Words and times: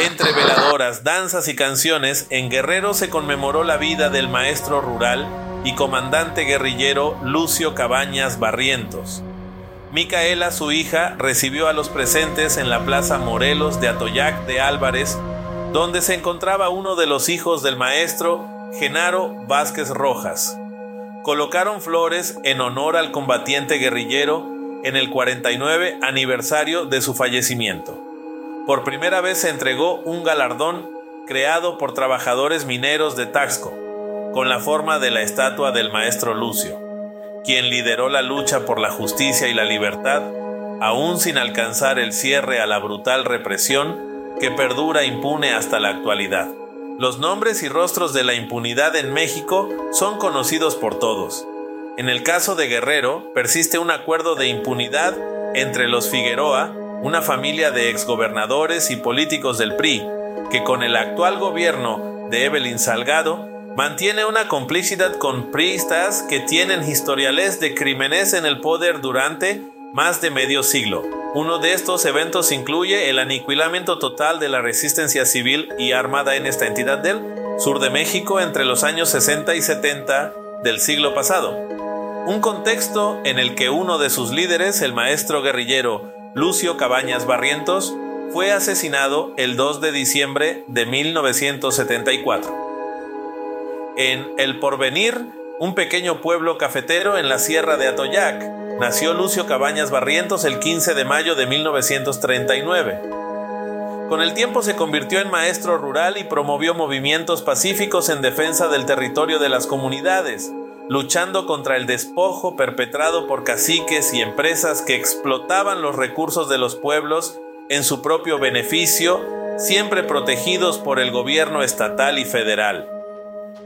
Entre 0.00 0.32
veladoras, 0.32 1.02
danzas 1.02 1.48
y 1.48 1.56
canciones, 1.56 2.28
en 2.30 2.50
Guerrero 2.50 2.94
se 2.94 3.10
conmemoró 3.10 3.64
la 3.64 3.78
vida 3.78 4.10
del 4.10 4.28
maestro 4.28 4.80
rural 4.80 5.26
y 5.64 5.74
comandante 5.74 6.42
guerrillero 6.42 7.18
Lucio 7.24 7.74
Cabañas 7.74 8.38
Barrientos. 8.38 9.24
Micaela, 9.90 10.52
su 10.52 10.70
hija, 10.70 11.16
recibió 11.18 11.66
a 11.66 11.72
los 11.72 11.88
presentes 11.88 12.58
en 12.58 12.70
la 12.70 12.84
Plaza 12.84 13.18
Morelos 13.18 13.80
de 13.80 13.88
Atoyac 13.88 14.46
de 14.46 14.60
Álvarez, 14.60 15.18
donde 15.72 16.00
se 16.00 16.14
encontraba 16.14 16.68
uno 16.68 16.94
de 16.94 17.08
los 17.08 17.28
hijos 17.28 17.64
del 17.64 17.76
maestro, 17.76 18.46
Genaro 18.78 19.34
Vázquez 19.48 19.90
Rojas. 19.90 20.56
Colocaron 21.24 21.80
flores 21.80 22.38
en 22.44 22.60
honor 22.60 22.96
al 22.96 23.10
combatiente 23.10 23.78
guerrillero 23.78 24.46
en 24.84 24.94
el 24.94 25.10
49 25.10 25.98
aniversario 26.02 26.86
de 26.86 27.02
su 27.02 27.14
fallecimiento 27.14 28.07
por 28.68 28.84
primera 28.84 29.22
vez 29.22 29.38
se 29.38 29.48
entregó 29.48 29.94
un 30.00 30.24
galardón 30.24 30.90
creado 31.26 31.78
por 31.78 31.94
trabajadores 31.94 32.66
mineros 32.66 33.16
de 33.16 33.24
Taxco, 33.24 33.72
con 34.34 34.50
la 34.50 34.60
forma 34.60 34.98
de 34.98 35.10
la 35.10 35.22
estatua 35.22 35.72
del 35.72 35.90
maestro 35.90 36.34
Lucio, 36.34 36.78
quien 37.46 37.70
lideró 37.70 38.10
la 38.10 38.20
lucha 38.20 38.66
por 38.66 38.78
la 38.78 38.90
justicia 38.90 39.48
y 39.48 39.54
la 39.54 39.64
libertad, 39.64 40.20
aún 40.82 41.18
sin 41.18 41.38
alcanzar 41.38 41.98
el 41.98 42.12
cierre 42.12 42.60
a 42.60 42.66
la 42.66 42.78
brutal 42.78 43.24
represión 43.24 44.36
que 44.38 44.50
perdura 44.50 45.04
impune 45.04 45.54
hasta 45.54 45.80
la 45.80 45.88
actualidad. 45.88 46.48
Los 46.98 47.18
nombres 47.18 47.62
y 47.62 47.70
rostros 47.70 48.12
de 48.12 48.24
la 48.24 48.34
impunidad 48.34 48.96
en 48.96 49.14
México 49.14 49.70
son 49.92 50.18
conocidos 50.18 50.76
por 50.76 50.98
todos. 50.98 51.46
En 51.96 52.10
el 52.10 52.22
caso 52.22 52.54
de 52.54 52.68
Guerrero, 52.68 53.32
persiste 53.32 53.78
un 53.78 53.90
acuerdo 53.90 54.34
de 54.34 54.48
impunidad 54.48 55.16
entre 55.54 55.88
los 55.88 56.10
Figueroa, 56.10 56.74
una 57.02 57.22
familia 57.22 57.70
de 57.70 57.90
exgobernadores 57.90 58.90
y 58.90 58.96
políticos 58.96 59.58
del 59.58 59.76
PRI, 59.76 60.02
que 60.50 60.64
con 60.64 60.82
el 60.82 60.96
actual 60.96 61.38
gobierno 61.38 62.28
de 62.30 62.44
Evelyn 62.44 62.78
Salgado 62.78 63.48
mantiene 63.76 64.24
una 64.24 64.48
complicidad 64.48 65.16
con 65.16 65.52
priistas 65.52 66.22
que 66.28 66.40
tienen 66.40 66.88
historiales 66.88 67.60
de 67.60 67.74
crímenes 67.74 68.32
en 68.32 68.46
el 68.46 68.60
poder 68.60 69.00
durante 69.00 69.62
más 69.92 70.20
de 70.20 70.30
medio 70.30 70.62
siglo. 70.62 71.04
Uno 71.34 71.58
de 71.58 71.72
estos 71.72 72.04
eventos 72.04 72.50
incluye 72.50 73.10
el 73.10 73.18
aniquilamiento 73.18 73.98
total 73.98 74.40
de 74.40 74.48
la 74.48 74.60
resistencia 74.60 75.24
civil 75.24 75.68
y 75.78 75.92
armada 75.92 76.34
en 76.34 76.46
esta 76.46 76.66
entidad 76.66 76.98
del 76.98 77.20
sur 77.58 77.78
de 77.78 77.90
México 77.90 78.40
entre 78.40 78.64
los 78.64 78.82
años 78.82 79.10
60 79.10 79.54
y 79.54 79.62
70 79.62 80.32
del 80.64 80.80
siglo 80.80 81.14
pasado. 81.14 81.56
Un 82.26 82.40
contexto 82.40 83.20
en 83.24 83.38
el 83.38 83.54
que 83.54 83.70
uno 83.70 83.98
de 83.98 84.10
sus 84.10 84.30
líderes, 84.32 84.82
el 84.82 84.92
maestro 84.92 85.40
guerrillero 85.42 86.17
Lucio 86.38 86.76
Cabañas 86.76 87.26
Barrientos, 87.26 87.96
fue 88.32 88.52
asesinado 88.52 89.32
el 89.36 89.56
2 89.56 89.80
de 89.80 89.90
diciembre 89.90 90.62
de 90.68 90.86
1974. 90.86 92.54
En 93.96 94.24
El 94.38 94.60
Porvenir, 94.60 95.20
un 95.58 95.74
pequeño 95.74 96.20
pueblo 96.20 96.56
cafetero 96.56 97.18
en 97.18 97.28
la 97.28 97.40
sierra 97.40 97.76
de 97.76 97.88
Atoyac, 97.88 98.40
nació 98.78 99.14
Lucio 99.14 99.46
Cabañas 99.46 99.90
Barrientos 99.90 100.44
el 100.44 100.60
15 100.60 100.94
de 100.94 101.04
mayo 101.04 101.34
de 101.34 101.46
1939. 101.46 103.00
Con 104.08 104.22
el 104.22 104.32
tiempo 104.32 104.62
se 104.62 104.76
convirtió 104.76 105.20
en 105.20 105.32
maestro 105.32 105.76
rural 105.76 106.18
y 106.18 106.22
promovió 106.22 106.72
movimientos 106.72 107.42
pacíficos 107.42 108.10
en 108.10 108.22
defensa 108.22 108.68
del 108.68 108.86
territorio 108.86 109.40
de 109.40 109.48
las 109.48 109.66
comunidades, 109.66 110.52
luchando 110.88 111.46
contra 111.46 111.76
el 111.76 111.86
despojo 111.86 112.56
perpetrado 112.56 113.26
por 113.26 113.44
caciques 113.44 114.14
y 114.14 114.22
empresas 114.22 114.80
que 114.80 114.96
explotaban 114.96 115.82
los 115.82 115.94
recursos 115.94 116.48
de 116.48 116.56
los 116.56 116.76
pueblos 116.76 117.38
en 117.68 117.84
su 117.84 118.00
propio 118.00 118.38
beneficio, 118.38 119.20
siempre 119.58 120.02
protegidos 120.02 120.78
por 120.78 120.98
el 120.98 121.10
gobierno 121.10 121.62
estatal 121.62 122.18
y 122.18 122.24
federal. 122.24 122.88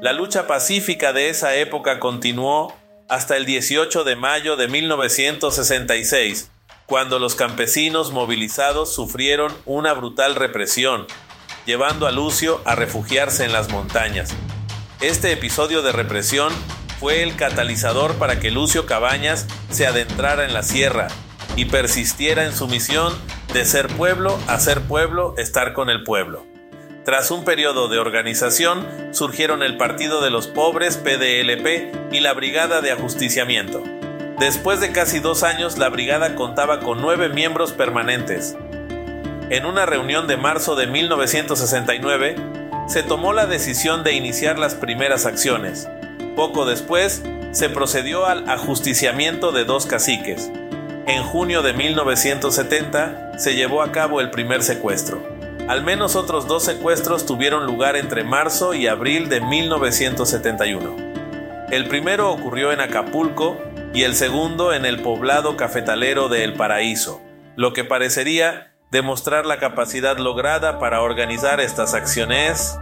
La 0.01 0.13
lucha 0.13 0.49
pacífica 0.49 1.13
de 1.13 1.29
esa 1.29 1.55
época 1.55 2.01
continuó 2.01 2.75
hasta 3.09 3.37
el 3.37 3.47
18 3.47 4.03
de 4.03 4.17
mayo 4.17 4.57
de 4.57 4.67
1966, 4.67 6.51
cuando 6.87 7.21
los 7.21 7.37
campesinos 7.37 8.11
movilizados 8.11 8.93
sufrieron 8.93 9.53
una 9.65 9.93
brutal 9.93 10.35
represión, 10.35 11.07
llevando 11.67 12.09
a 12.09 12.11
Lucio 12.11 12.61
a 12.65 12.75
refugiarse 12.75 13.45
en 13.45 13.53
las 13.53 13.71
montañas. 13.71 14.35
Este 15.01 15.31
episodio 15.33 15.83
de 15.83 15.93
represión 15.93 16.53
fue 17.03 17.25
el 17.25 17.35
catalizador 17.35 18.15
para 18.15 18.39
que 18.39 18.53
Lucio 18.53 18.87
Cabañas 18.87 19.49
se 19.71 19.89
adentrara 19.89 20.45
en 20.45 20.55
la 20.55 20.63
sierra 20.63 21.09
y 21.57 21.65
persistiera 21.65 22.45
en 22.45 22.55
su 22.55 22.69
misión 22.69 23.13
de 23.53 23.65
ser 23.65 23.89
pueblo, 23.89 24.39
hacer 24.47 24.83
pueblo, 24.83 25.35
estar 25.37 25.73
con 25.73 25.91
el 25.91 26.05
pueblo. 26.05 26.47
Tras 27.05 27.33
un 27.33 27.45
periodo 27.45 27.89
de 27.89 27.99
organización, 27.99 28.87
surgieron 29.11 29.65
el 29.65 29.77
Partido 29.79 30.23
de 30.23 30.31
los 30.31 30.47
Pobres, 30.47 30.97
PDLP, 30.97 32.13
y 32.13 32.21
la 32.21 32.35
Brigada 32.35 32.81
de 32.81 32.93
Ajusticiamiento. 32.93 33.83
Después 34.39 34.79
de 34.79 34.93
casi 34.93 35.19
dos 35.19 35.43
años, 35.43 35.79
la 35.79 35.89
brigada 35.89 36.37
contaba 36.37 36.79
con 36.79 37.03
nueve 37.03 37.29
miembros 37.29 37.73
permanentes. 37.73 38.57
En 39.51 39.67
una 39.67 39.87
reunión 39.87 40.29
de 40.29 40.37
marzo 40.37 40.77
de 40.77 40.87
1969, 40.87 42.37
se 42.87 43.03
tomó 43.03 43.33
la 43.33 43.47
decisión 43.47 44.05
de 44.05 44.13
iniciar 44.13 44.57
las 44.57 44.77
primeras 44.77 45.27
acciones. 45.27 45.89
Poco 46.37 46.65
después, 46.65 47.23
se 47.53 47.69
procedió 47.69 48.27
al 48.27 48.49
ajusticiamiento 48.49 49.53
de 49.53 49.65
dos 49.65 49.87
caciques. 49.87 50.51
En 51.07 51.23
junio 51.23 51.63
de 51.63 51.75
1970 51.75 53.39
se 53.39 53.55
llevó 53.55 53.83
a 53.83 53.93
cabo 53.93 54.21
el 54.21 54.31
primer 54.31 54.63
secuestro. 54.63 55.23
Al 55.69 55.85
menos 55.85 56.17
otros 56.17 56.47
dos 56.47 56.65
secuestros 56.65 57.27
tuvieron 57.27 57.67
lugar 57.67 57.97
entre 57.97 58.25
marzo 58.25 58.75
y 58.75 58.87
abril 58.87 59.29
de 59.29 59.41
1971. 59.41 60.97
El 61.71 61.87
primero 61.89 62.31
ocurrió 62.31 62.73
en 62.73 62.81
Acapulco 62.81 63.59
y 63.95 64.05
el 64.05 64.15
segundo 64.15 64.73
en 64.73 64.85
el 64.85 65.03
poblado 65.03 65.57
cafetalero 65.57 66.29
de 66.29 66.45
El 66.45 66.55
Paraíso, 66.55 67.21
lo 67.57 67.73
que 67.73 67.85
parecería 67.85 68.73
demostrar 68.91 69.47
la 69.47 69.59
capacidad 69.59 70.19
lograda 70.19 70.79
para 70.79 71.03
organizar 71.03 71.61
estas 71.61 71.95
acciones. 71.95 72.79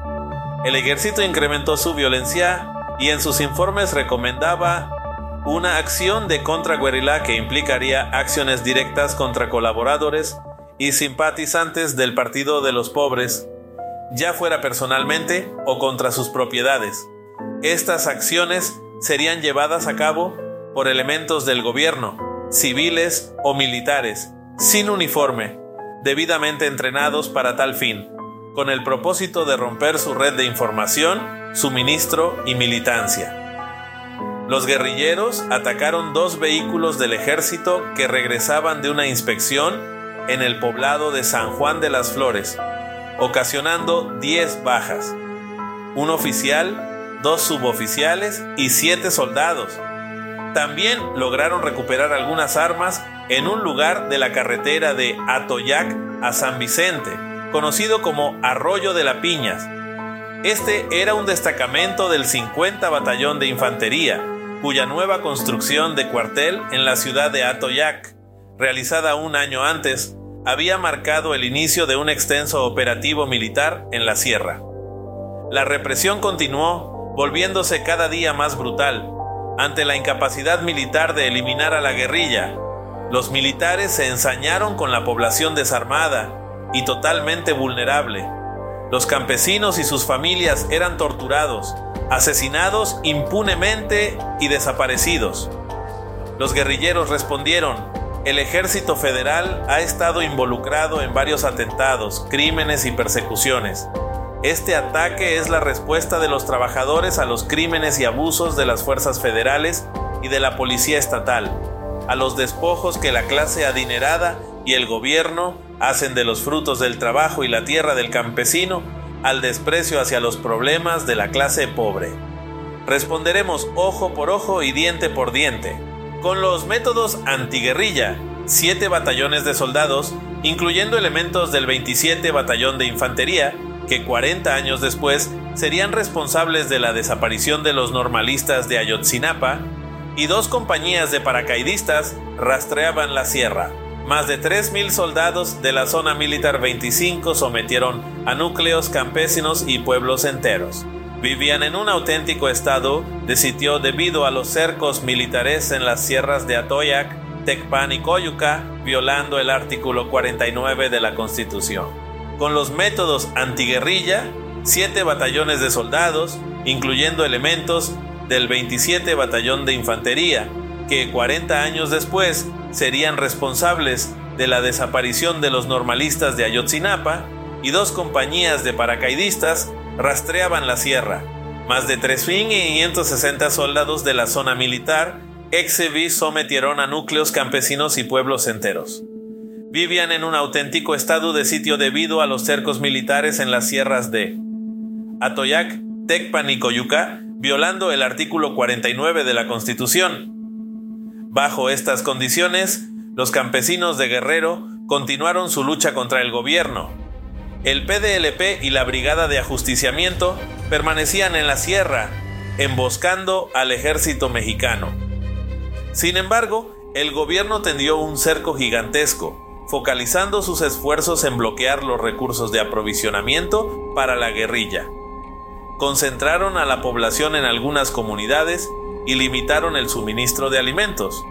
El 0.65 0.77
ejército 0.77 1.23
incrementó 1.23 1.77
su 1.77 1.95
violencia 1.95 2.80
y 3.01 3.09
en 3.09 3.21
sus 3.21 3.41
informes 3.41 3.95
recomendaba 3.95 5.43
una 5.47 5.79
acción 5.79 6.29
de 6.29 6.43
contraguerrilla 6.43 7.23
que 7.23 7.35
implicaría 7.35 8.03
acciones 8.11 8.63
directas 8.63 9.15
contra 9.15 9.49
colaboradores 9.49 10.39
y 10.77 10.93
simpatizantes 10.93 11.97
del 11.97 12.15
Partido 12.15 12.61
de 12.61 12.73
los 12.73 12.91
Pobres, 12.91 13.49
ya 14.13 14.35
fuera 14.35 14.61
personalmente 14.61 15.51
o 15.65 15.79
contra 15.79 16.13
sus 16.13 16.29
propiedades. 16.29 17.07
Estas 17.63 18.07
acciones 18.07 18.79
serían 19.01 19.41
llevadas 19.41 19.87
a 19.87 19.97
cabo 19.97 20.37
por 20.75 20.87
elementos 20.87 21.47
del 21.47 21.63
gobierno, 21.63 22.19
civiles 22.51 23.35
o 23.43 23.55
militares, 23.55 24.31
sin 24.59 24.91
uniforme, 24.91 25.59
debidamente 26.05 26.67
entrenados 26.67 27.31
para 27.31 27.57
tal 27.57 27.75
fin, 27.75 28.09
con 28.55 28.69
el 28.69 28.85
propósito 28.85 29.47
de 29.47 29.57
romper 29.57 29.99
su 29.99 30.13
red 30.13 30.35
de 30.35 30.45
información 30.45 31.40
suministro 31.53 32.43
y 32.47 32.55
militancia. 32.55 33.37
Los 34.49 34.67
guerrilleros 34.67 35.45
atacaron 35.51 36.13
dos 36.13 36.39
vehículos 36.39 36.99
del 36.99 37.13
ejército 37.13 37.85
que 37.95 38.09
regresaban 38.09 38.83
de 38.83 38.91
una 38.91 39.07
inspección 39.07 39.81
en 40.29 40.43
el 40.43 40.59
poblado 40.59 41.13
de 41.13 41.25
San 41.25 41.51
Juan 41.51 41.81
de 41.81 41.91
las 41.91 42.13
Flores, 42.13 42.59
ocasionando 43.19 44.17
10 44.21 44.63
bajas, 44.63 45.15
un 45.95 46.11
oficial, 46.11 47.19
dos 47.23 47.43
suboficiales 47.43 48.45
y 48.57 48.71
siete 48.71 49.11
soldados. 49.11 49.79
También 50.55 50.99
lograron 51.17 51.63
recuperar 51.63 52.13
algunas 52.13 52.57
armas 52.57 53.05
en 53.29 53.47
un 53.47 53.63
lugar 53.63 54.09
de 54.09 54.19
la 54.19 54.33
carretera 54.33 54.95
de 54.95 55.17
Atoyac 55.29 55.97
a 56.23 56.33
San 56.33 56.59
Vicente, 56.59 57.11
conocido 57.53 58.03
como 58.03 58.39
Arroyo 58.43 58.95
de 58.95 59.05
la 59.05 59.21
Piñas, 59.21 59.69
este 60.45 60.87
era 60.91 61.13
un 61.15 61.27
destacamento 61.27 62.09
del 62.09 62.25
50 62.25 62.89
Batallón 62.89 63.39
de 63.39 63.47
Infantería, 63.47 64.25
cuya 64.63 64.87
nueva 64.87 65.21
construcción 65.21 65.97
de 65.97 66.09
cuartel 66.09 66.63
en 66.73 66.87
la 66.87 66.97
ciudad 66.97 67.31
de 67.31 67.45
Atoyac, 67.45 68.17
realizada 68.59 69.17
un 69.17 69.37
año 69.37 69.63
antes, 69.63 70.17
había 70.47 70.79
marcado 70.79 71.35
el 71.35 71.45
inicio 71.45 71.87
de 71.87 71.97
un 71.97 72.09
extenso 72.09 72.65
operativo 72.65 73.27
militar 73.27 73.87
en 73.93 74.07
la 74.07 74.17
sierra. 74.17 74.63
La 75.51 75.67
represión 75.67 76.21
continuó, 76.21 77.13
volviéndose 77.17 77.83
cada 77.83 78.09
día 78.09 78.33
más 78.33 78.57
brutal. 78.57 79.11
Ante 79.59 79.85
la 79.85 79.97
incapacidad 79.97 80.63
militar 80.63 81.15
de 81.15 81.29
eliminar 81.29 81.75
a 81.75 81.83
la 81.83 81.93
guerrilla, 81.93 82.57
los 83.11 83.31
militares 83.31 83.93
se 83.93 84.09
ensañaron 84.09 84.77
con 84.77 84.91
la 84.91 85.05
población 85.05 85.55
desarmada 85.55 86.33
y 86.73 86.85
totalmente 86.87 87.53
vulnerable, 87.53 88.27
los 88.91 89.07
campesinos 89.07 89.79
y 89.79 89.85
sus 89.85 90.05
familias 90.05 90.67
eran 90.71 90.97
torturados, 90.97 91.77
asesinados 92.11 92.99
impunemente 93.05 94.19
y 94.41 94.49
desaparecidos. 94.49 95.49
Los 96.39 96.55
guerrilleros 96.55 97.09
respondieron, 97.09 97.77
el 98.25 98.39
ejército 98.39 98.97
federal 98.97 99.65
ha 99.69 99.81
estado 99.81 100.23
involucrado 100.23 101.03
en 101.03 101.15
varios 101.15 101.45
atentados, 101.45 102.27
crímenes 102.29 102.85
y 102.85 102.91
persecuciones. 102.91 103.89
Este 104.43 104.75
ataque 104.75 105.39
es 105.39 105.49
la 105.49 105.61
respuesta 105.61 106.19
de 106.19 106.29
los 106.29 106.45
trabajadores 106.45 107.19
a 107.19 107.27
los 107.27 107.45
crímenes 107.45 108.01
y 108.01 108.05
abusos 108.07 108.57
de 108.57 108.67
las 108.67 108.83
fuerzas 108.83 109.21
federales 109.21 109.87
y 110.23 110.29
de 110.29 110.41
la 110.41 110.57
policía 110.57 110.99
estatal, 110.99 111.51
a 112.09 112.17
los 112.17 112.37
despojos 112.37 112.99
que 112.99 113.13
la 113.13 113.23
clase 113.23 113.67
adinerada 113.67 114.39
y 114.65 114.75
el 114.75 114.87
gobierno 114.87 115.57
hacen 115.79 116.15
de 116.15 116.25
los 116.25 116.43
frutos 116.43 116.79
del 116.79 116.99
trabajo 116.99 117.45
y 117.45 117.49
la 117.49 117.65
tierra 117.65 117.95
del 117.95 118.11
campesino, 118.11 118.83
al 119.23 119.41
desprecio 119.41 120.01
hacia 120.01 120.21
los 120.21 120.37
problemas 120.37 121.07
de 121.07 121.17
la 121.17 121.29
clase 121.29 121.69
pobre. 121.69 122.11
Responderemos 122.87 123.69
ojo 123.75 124.15
por 124.15 124.31
ojo 124.31 124.63
y 124.63 124.73
diente 124.73 125.11
por 125.11 125.33
diente. 125.33 125.77
Con 126.23 126.41
los 126.41 126.67
métodos 126.67 127.19
antiguerrilla, 127.27 128.17
siete 128.47 128.89
batallones 128.89 129.45
de 129.45 129.55
soldados, 129.55 130.15
incluyendo 130.43 130.99
elementos 130.99 131.53
del 131.53 131.67
27 131.67 132.31
Batallón 132.31 132.79
de 132.79 132.87
Infantería, 132.87 133.55
que 133.89 134.05
40 134.05 134.55
años 134.55 134.81
después 134.81 135.31
serían 135.55 135.93
responsables 135.93 136.69
de 136.69 136.79
la 136.79 136.93
desaparición 136.93 137.63
de 137.63 137.73
los 137.73 137.93
normalistas 137.93 138.69
de 138.69 138.79
Ayotzinapa, 138.79 139.61
y 140.17 140.27
dos 140.27 140.49
compañías 140.49 141.11
de 141.11 141.21
paracaidistas 141.21 142.17
rastreaban 142.37 143.15
la 143.15 143.25
sierra. 143.25 143.71
Más 144.11 144.27
de 144.27 144.43
3.000 144.43 144.91
soldados 144.91 145.63
de 145.63 145.71
la 145.71 145.87
zona 145.87 146.15
militar 146.15 146.61
25 146.61 147.37
sometieron 147.37 148.03
a 148.27 148.35
núcleos 148.35 148.89
campesinos 148.89 149.65
y 149.69 149.79
pueblos 149.79 150.25
enteros 150.25 150.85
vivían 151.23 151.63
en 151.63 151.77
un 151.77 151.89
auténtico 151.89 152.49
estado 152.49 153.05
de 153.29 153.37
sitio 153.37 153.79
debido 153.79 154.27
a 154.27 154.33
los 154.33 154.49
cercos 154.49 155.05
militares 155.05 155.71
en 155.71 155.85
las 155.85 156.05
sierras 156.05 156.49
de 156.49 156.57
Atoyac, 156.57 157.15
Tecpan 157.45 157.93
y 157.93 158.01
Coyuca, 158.01 158.65
violando 158.85 159.39
el 159.39 159.49
artículo 159.49 160.11
49 160.11 160.91
de 160.91 161.01
la 161.01 161.15
Constitución. 161.15 161.87
Con 162.37 162.53
los 162.53 162.73
métodos 162.73 163.29
antiguerrilla, 163.37 164.25
siete 164.65 165.05
batallones 165.05 165.61
de 165.61 165.71
soldados, 165.71 166.37
incluyendo 166.65 167.25
elementos 167.25 167.93
del 168.29 168.49
27 168.49 169.15
Batallón 169.15 169.67
de 169.67 169.75
Infantería, 169.75 170.49
que 170.89 171.13
40 171.13 171.63
años 171.63 171.91
después 171.91 172.49
serían 172.71 173.17
responsables 173.17 174.15
de 174.37 174.47
la 174.47 174.61
desaparición 174.61 175.41
de 175.41 175.51
los 175.51 175.67
normalistas 175.67 176.37
de 176.37 176.45
Ayotzinapa, 176.45 177.27
y 177.63 177.71
dos 177.71 177.93
compañías 177.93 178.65
de 178.65 178.73
paracaidistas 178.73 179.71
rastreaban 179.99 180.67
la 180.67 180.77
sierra. 180.77 181.23
Más 181.69 181.87
de 181.87 181.99
3.560 181.99 183.51
soldados 183.51 184.03
de 184.05 184.15
la 184.15 184.27
zona 184.27 184.55
militar 184.55 185.21
ex 185.53 185.83
sometieron 186.15 186.81
a 186.81 186.87
núcleos 186.87 187.33
campesinos 187.33 187.99
y 187.99 188.05
pueblos 188.05 188.47
enteros. 188.47 189.03
Vivían 189.73 190.11
en 190.11 190.25
un 190.25 190.35
auténtico 190.35 190.95
estado 190.95 191.33
de 191.33 191.45
sitio 191.45 191.77
debido 191.77 192.21
a 192.23 192.27
los 192.27 192.45
cercos 192.45 192.81
militares 192.81 193.39
en 193.39 193.51
las 193.51 193.69
sierras 193.69 194.11
de 194.11 194.37
Atoyac, 195.21 195.81
Tecpan 196.09 196.51
y 196.51 196.59
Coyuca, 196.59 197.21
violando 197.37 197.93
el 197.93 198.03
artículo 198.03 198.55
49 198.55 199.23
de 199.23 199.35
la 199.35 199.47
Constitución. 199.47 200.40
Bajo 201.33 201.71
estas 201.71 202.03
condiciones, 202.03 202.89
los 203.15 203.31
campesinos 203.31 203.99
de 203.99 204.09
Guerrero 204.09 204.67
continuaron 204.89 205.49
su 205.49 205.63
lucha 205.63 205.95
contra 205.95 206.23
el 206.23 206.33
gobierno, 206.33 206.91
el 207.63 207.87
PDLP 207.87 208.65
y 208.65 208.71
la 208.71 208.83
Brigada 208.83 209.29
de 209.29 209.39
Ajusticiamiento 209.39 210.37
permanecían 210.71 211.37
en 211.37 211.47
la 211.47 211.57
sierra, 211.57 212.09
emboscando 212.59 213.49
al 213.55 213.71
ejército 213.71 214.29
mexicano. 214.29 214.89
Sin 215.93 216.17
embargo, 216.17 216.75
el 216.97 217.13
gobierno 217.13 217.63
tendió 217.63 217.99
un 217.99 218.19
cerco 218.19 218.55
gigantesco, 218.55 219.67
focalizando 219.69 220.43
sus 220.43 220.63
esfuerzos 220.63 221.23
en 221.23 221.37
bloquear 221.37 221.85
los 221.85 222.01
recursos 222.01 222.51
de 222.51 222.59
aprovisionamiento 222.59 223.93
para 223.95 224.17
la 224.17 224.31
guerrilla. 224.31 224.87
Concentraron 225.79 226.57
a 226.57 226.65
la 226.65 226.83
población 226.83 227.37
en 227.37 227.45
algunas 227.45 227.93
comunidades 227.93 228.69
y 229.11 229.17
limitaron 229.17 229.77
el 229.77 229.89
suministro 229.89 230.51
de 230.51 230.61
alimentos. 230.61 231.25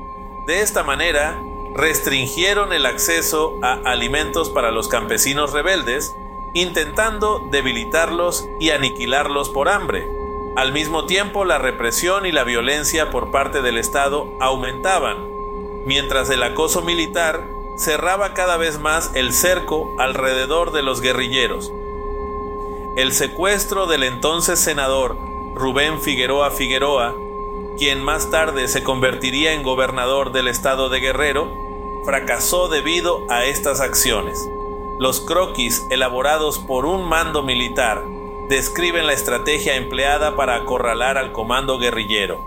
De 0.45 0.59
esta 0.59 0.83
manera, 0.83 1.41
restringieron 1.73 2.73
el 2.73 2.85
acceso 2.85 3.57
a 3.61 3.75
alimentos 3.85 4.49
para 4.49 4.69
los 4.69 4.89
campesinos 4.89 5.53
rebeldes, 5.53 6.13
intentando 6.53 7.47
debilitarlos 7.51 8.49
y 8.59 8.71
aniquilarlos 8.71 9.47
por 9.47 9.69
hambre. 9.69 10.05
Al 10.57 10.73
mismo 10.73 11.05
tiempo, 11.05 11.45
la 11.45 11.57
represión 11.57 12.25
y 12.25 12.33
la 12.33 12.43
violencia 12.43 13.11
por 13.11 13.31
parte 13.31 13.61
del 13.61 13.77
Estado 13.77 14.27
aumentaban, 14.41 15.29
mientras 15.85 16.29
el 16.31 16.43
acoso 16.43 16.81
militar 16.81 17.47
cerraba 17.77 18.33
cada 18.33 18.57
vez 18.57 18.77
más 18.77 19.11
el 19.15 19.31
cerco 19.31 19.95
alrededor 19.97 20.73
de 20.73 20.81
los 20.81 20.99
guerrilleros. 20.99 21.71
El 22.97 23.13
secuestro 23.13 23.87
del 23.87 24.03
entonces 24.03 24.59
senador 24.59 25.15
Rubén 25.55 26.01
Figueroa 26.01 26.51
Figueroa 26.51 27.15
quien 27.79 28.03
más 28.03 28.29
tarde 28.29 28.67
se 28.67 28.83
convertiría 28.83 29.53
en 29.53 29.63
gobernador 29.63 30.33
del 30.33 30.49
estado 30.49 30.89
de 30.89 30.99
Guerrero, 30.99 31.49
fracasó 32.05 32.67
debido 32.67 33.25
a 33.31 33.45
estas 33.45 33.79
acciones. 33.79 34.37
Los 34.99 35.21
croquis 35.21 35.81
elaborados 35.89 36.59
por 36.59 36.85
un 36.85 37.07
mando 37.07 37.41
militar 37.41 38.03
describen 38.49 39.07
la 39.07 39.13
estrategia 39.13 39.77
empleada 39.77 40.35
para 40.35 40.55
acorralar 40.55 41.17
al 41.17 41.31
comando 41.31 41.79
guerrillero. 41.79 42.37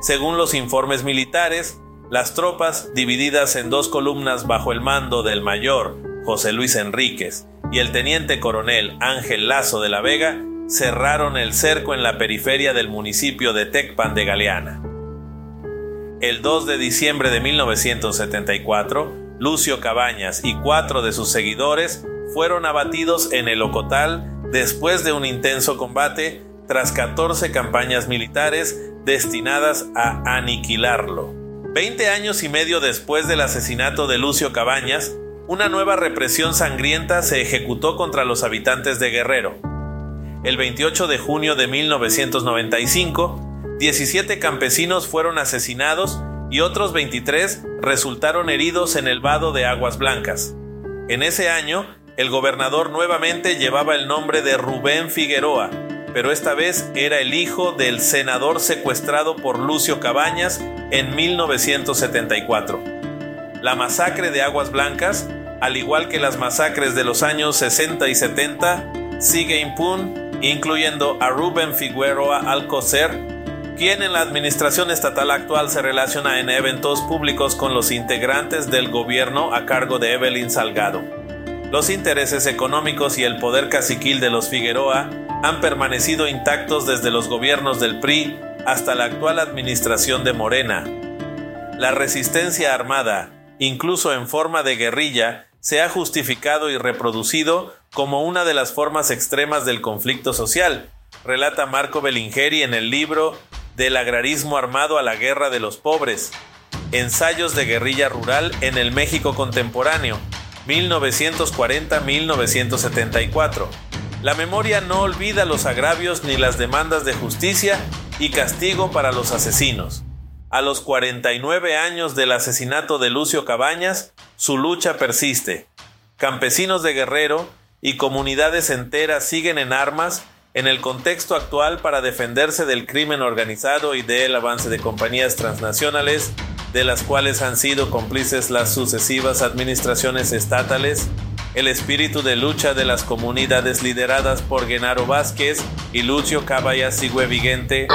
Según 0.00 0.38
los 0.38 0.54
informes 0.54 1.02
militares, 1.02 1.80
las 2.08 2.34
tropas, 2.34 2.94
divididas 2.94 3.56
en 3.56 3.70
dos 3.70 3.88
columnas 3.88 4.46
bajo 4.46 4.70
el 4.70 4.80
mando 4.80 5.24
del 5.24 5.42
mayor 5.42 5.96
José 6.24 6.52
Luis 6.52 6.76
Enríquez 6.76 7.48
y 7.72 7.80
el 7.80 7.90
teniente 7.90 8.38
coronel 8.38 8.96
Ángel 9.00 9.48
Lazo 9.48 9.80
de 9.80 9.88
la 9.88 10.00
Vega, 10.02 10.40
cerraron 10.68 11.38
el 11.38 11.54
cerco 11.54 11.94
en 11.94 12.02
la 12.02 12.18
periferia 12.18 12.74
del 12.74 12.88
municipio 12.88 13.54
de 13.54 13.64
Tecpan 13.64 14.14
de 14.14 14.26
Galeana. 14.26 14.82
El 16.20 16.42
2 16.42 16.66
de 16.66 16.76
diciembre 16.76 17.30
de 17.30 17.40
1974, 17.40 19.10
Lucio 19.38 19.80
Cabañas 19.80 20.42
y 20.44 20.54
cuatro 20.56 21.00
de 21.00 21.12
sus 21.12 21.32
seguidores 21.32 22.04
fueron 22.34 22.66
abatidos 22.66 23.32
en 23.32 23.48
el 23.48 23.62
Ocotal 23.62 24.30
después 24.52 25.04
de 25.04 25.12
un 25.12 25.24
intenso 25.24 25.78
combate 25.78 26.42
tras 26.66 26.92
14 26.92 27.50
campañas 27.50 28.08
militares 28.08 28.92
destinadas 29.06 29.86
a 29.96 30.36
aniquilarlo. 30.36 31.32
Veinte 31.72 32.10
años 32.10 32.42
y 32.42 32.50
medio 32.50 32.80
después 32.80 33.26
del 33.26 33.40
asesinato 33.40 34.06
de 34.06 34.18
Lucio 34.18 34.52
Cabañas, 34.52 35.16
una 35.46 35.70
nueva 35.70 35.96
represión 35.96 36.52
sangrienta 36.52 37.22
se 37.22 37.40
ejecutó 37.40 37.96
contra 37.96 38.26
los 38.26 38.42
habitantes 38.42 38.98
de 38.98 39.08
Guerrero 39.08 39.67
el 40.44 40.56
28 40.56 41.08
de 41.08 41.18
junio 41.18 41.56
de 41.56 41.66
1995, 41.66 43.76
17 43.80 44.38
campesinos 44.38 45.08
fueron 45.08 45.36
asesinados 45.36 46.22
y 46.48 46.60
otros 46.60 46.92
23 46.92 47.64
resultaron 47.82 48.48
heridos 48.48 48.94
en 48.94 49.08
el 49.08 49.20
vado 49.20 49.52
de 49.52 49.66
Aguas 49.66 49.98
Blancas. 49.98 50.54
En 51.08 51.24
ese 51.24 51.50
año, 51.50 51.86
el 52.16 52.30
gobernador 52.30 52.90
nuevamente 52.90 53.56
llevaba 53.56 53.96
el 53.96 54.06
nombre 54.06 54.42
de 54.42 54.56
Rubén 54.56 55.10
Figueroa, 55.10 55.70
pero 56.14 56.30
esta 56.30 56.54
vez 56.54 56.88
era 56.94 57.18
el 57.18 57.34
hijo 57.34 57.72
del 57.72 58.00
senador 58.00 58.60
secuestrado 58.60 59.36
por 59.36 59.58
Lucio 59.58 59.98
Cabañas 59.98 60.60
en 60.92 61.16
1974. 61.16 62.80
La 63.60 63.74
masacre 63.74 64.30
de 64.30 64.42
Aguas 64.42 64.70
Blancas, 64.70 65.28
al 65.60 65.76
igual 65.76 66.08
que 66.08 66.20
las 66.20 66.38
masacres 66.38 66.94
de 66.94 67.02
los 67.02 67.24
años 67.24 67.56
60 67.56 68.08
y 68.08 68.14
70, 68.14 68.92
sigue 69.18 69.60
impune 69.60 70.27
incluyendo 70.40 71.18
a 71.20 71.30
Rubén 71.30 71.74
Figueroa 71.74 72.50
Alcocer, 72.50 73.10
quien 73.76 74.02
en 74.02 74.12
la 74.12 74.20
administración 74.20 74.90
estatal 74.90 75.30
actual 75.30 75.70
se 75.70 75.82
relaciona 75.82 76.40
en 76.40 76.50
eventos 76.50 77.00
públicos 77.02 77.54
con 77.54 77.74
los 77.74 77.90
integrantes 77.90 78.70
del 78.70 78.88
gobierno 78.88 79.54
a 79.54 79.66
cargo 79.66 79.98
de 79.98 80.14
Evelyn 80.14 80.50
Salgado. 80.50 81.02
Los 81.70 81.90
intereses 81.90 82.46
económicos 82.46 83.18
y 83.18 83.24
el 83.24 83.38
poder 83.38 83.68
caciquil 83.68 84.20
de 84.20 84.30
los 84.30 84.48
Figueroa 84.48 85.10
han 85.42 85.60
permanecido 85.60 86.26
intactos 86.26 86.86
desde 86.86 87.10
los 87.10 87.28
gobiernos 87.28 87.78
del 87.78 88.00
PRI 88.00 88.38
hasta 88.66 88.94
la 88.94 89.04
actual 89.04 89.38
administración 89.38 90.24
de 90.24 90.32
Morena. 90.32 90.84
La 91.78 91.92
resistencia 91.92 92.74
armada, 92.74 93.30
incluso 93.58 94.12
en 94.12 94.26
forma 94.26 94.62
de 94.62 94.76
guerrilla, 94.76 95.48
se 95.60 95.82
ha 95.82 95.88
justificado 95.88 96.70
y 96.70 96.78
reproducido 96.78 97.74
como 97.92 98.22
una 98.22 98.44
de 98.44 98.54
las 98.54 98.72
formas 98.72 99.10
extremas 99.10 99.64
del 99.64 99.80
conflicto 99.80 100.32
social, 100.32 100.90
relata 101.24 101.66
Marco 101.66 102.00
Bellingeri 102.00 102.62
en 102.62 102.74
el 102.74 102.90
libro 102.90 103.36
Del 103.76 103.96
agrarismo 103.96 104.56
armado 104.56 104.98
a 104.98 105.02
la 105.02 105.16
guerra 105.16 105.50
de 105.50 105.60
los 105.60 105.76
pobres, 105.76 106.32
Ensayos 106.92 107.54
de 107.54 107.66
guerrilla 107.66 108.08
rural 108.08 108.50
en 108.62 108.78
el 108.78 108.92
México 108.92 109.34
contemporáneo, 109.34 110.18
1940-1974. 110.66 113.66
La 114.22 114.34
memoria 114.34 114.80
no 114.80 115.02
olvida 115.02 115.44
los 115.44 115.66
agravios 115.66 116.24
ni 116.24 116.36
las 116.36 116.56
demandas 116.56 117.04
de 117.04 117.12
justicia 117.12 117.78
y 118.18 118.30
castigo 118.30 118.90
para 118.90 119.12
los 119.12 119.32
asesinos. 119.32 120.02
A 120.50 120.62
los 120.62 120.80
49 120.80 121.76
años 121.76 122.16
del 122.16 122.32
asesinato 122.32 122.98
de 122.98 123.10
Lucio 123.10 123.44
Cabañas, 123.44 124.14
su 124.36 124.56
lucha 124.56 124.96
persiste. 124.96 125.66
Campesinos 126.16 126.82
de 126.82 126.94
Guerrero 126.94 127.50
y 127.80 127.96
comunidades 127.96 128.70
enteras 128.70 129.24
siguen 129.24 129.58
en 129.58 129.72
armas 129.72 130.24
en 130.54 130.66
el 130.66 130.80
contexto 130.80 131.36
actual 131.36 131.78
para 131.78 132.00
defenderse 132.00 132.64
del 132.66 132.86
crimen 132.86 133.22
organizado 133.22 133.94
y 133.94 134.02
del 134.02 134.34
avance 134.34 134.68
de 134.68 134.80
compañías 134.80 135.36
transnacionales, 135.36 136.32
de 136.72 136.84
las 136.84 137.02
cuales 137.02 137.42
han 137.42 137.56
sido 137.56 137.90
cómplices 137.90 138.50
las 138.50 138.74
sucesivas 138.74 139.42
administraciones 139.42 140.32
estatales, 140.32 141.08
el 141.54 141.68
espíritu 141.68 142.22
de 142.22 142.36
lucha 142.36 142.74
de 142.74 142.84
las 142.84 143.04
comunidades 143.04 143.82
lideradas 143.82 144.42
por 144.42 144.66
Genaro 144.66 145.06
Vázquez 145.06 145.60
y 145.92 146.02
Lucio 146.02 146.44
Caballas 146.44 147.00
vigente. 147.26 147.86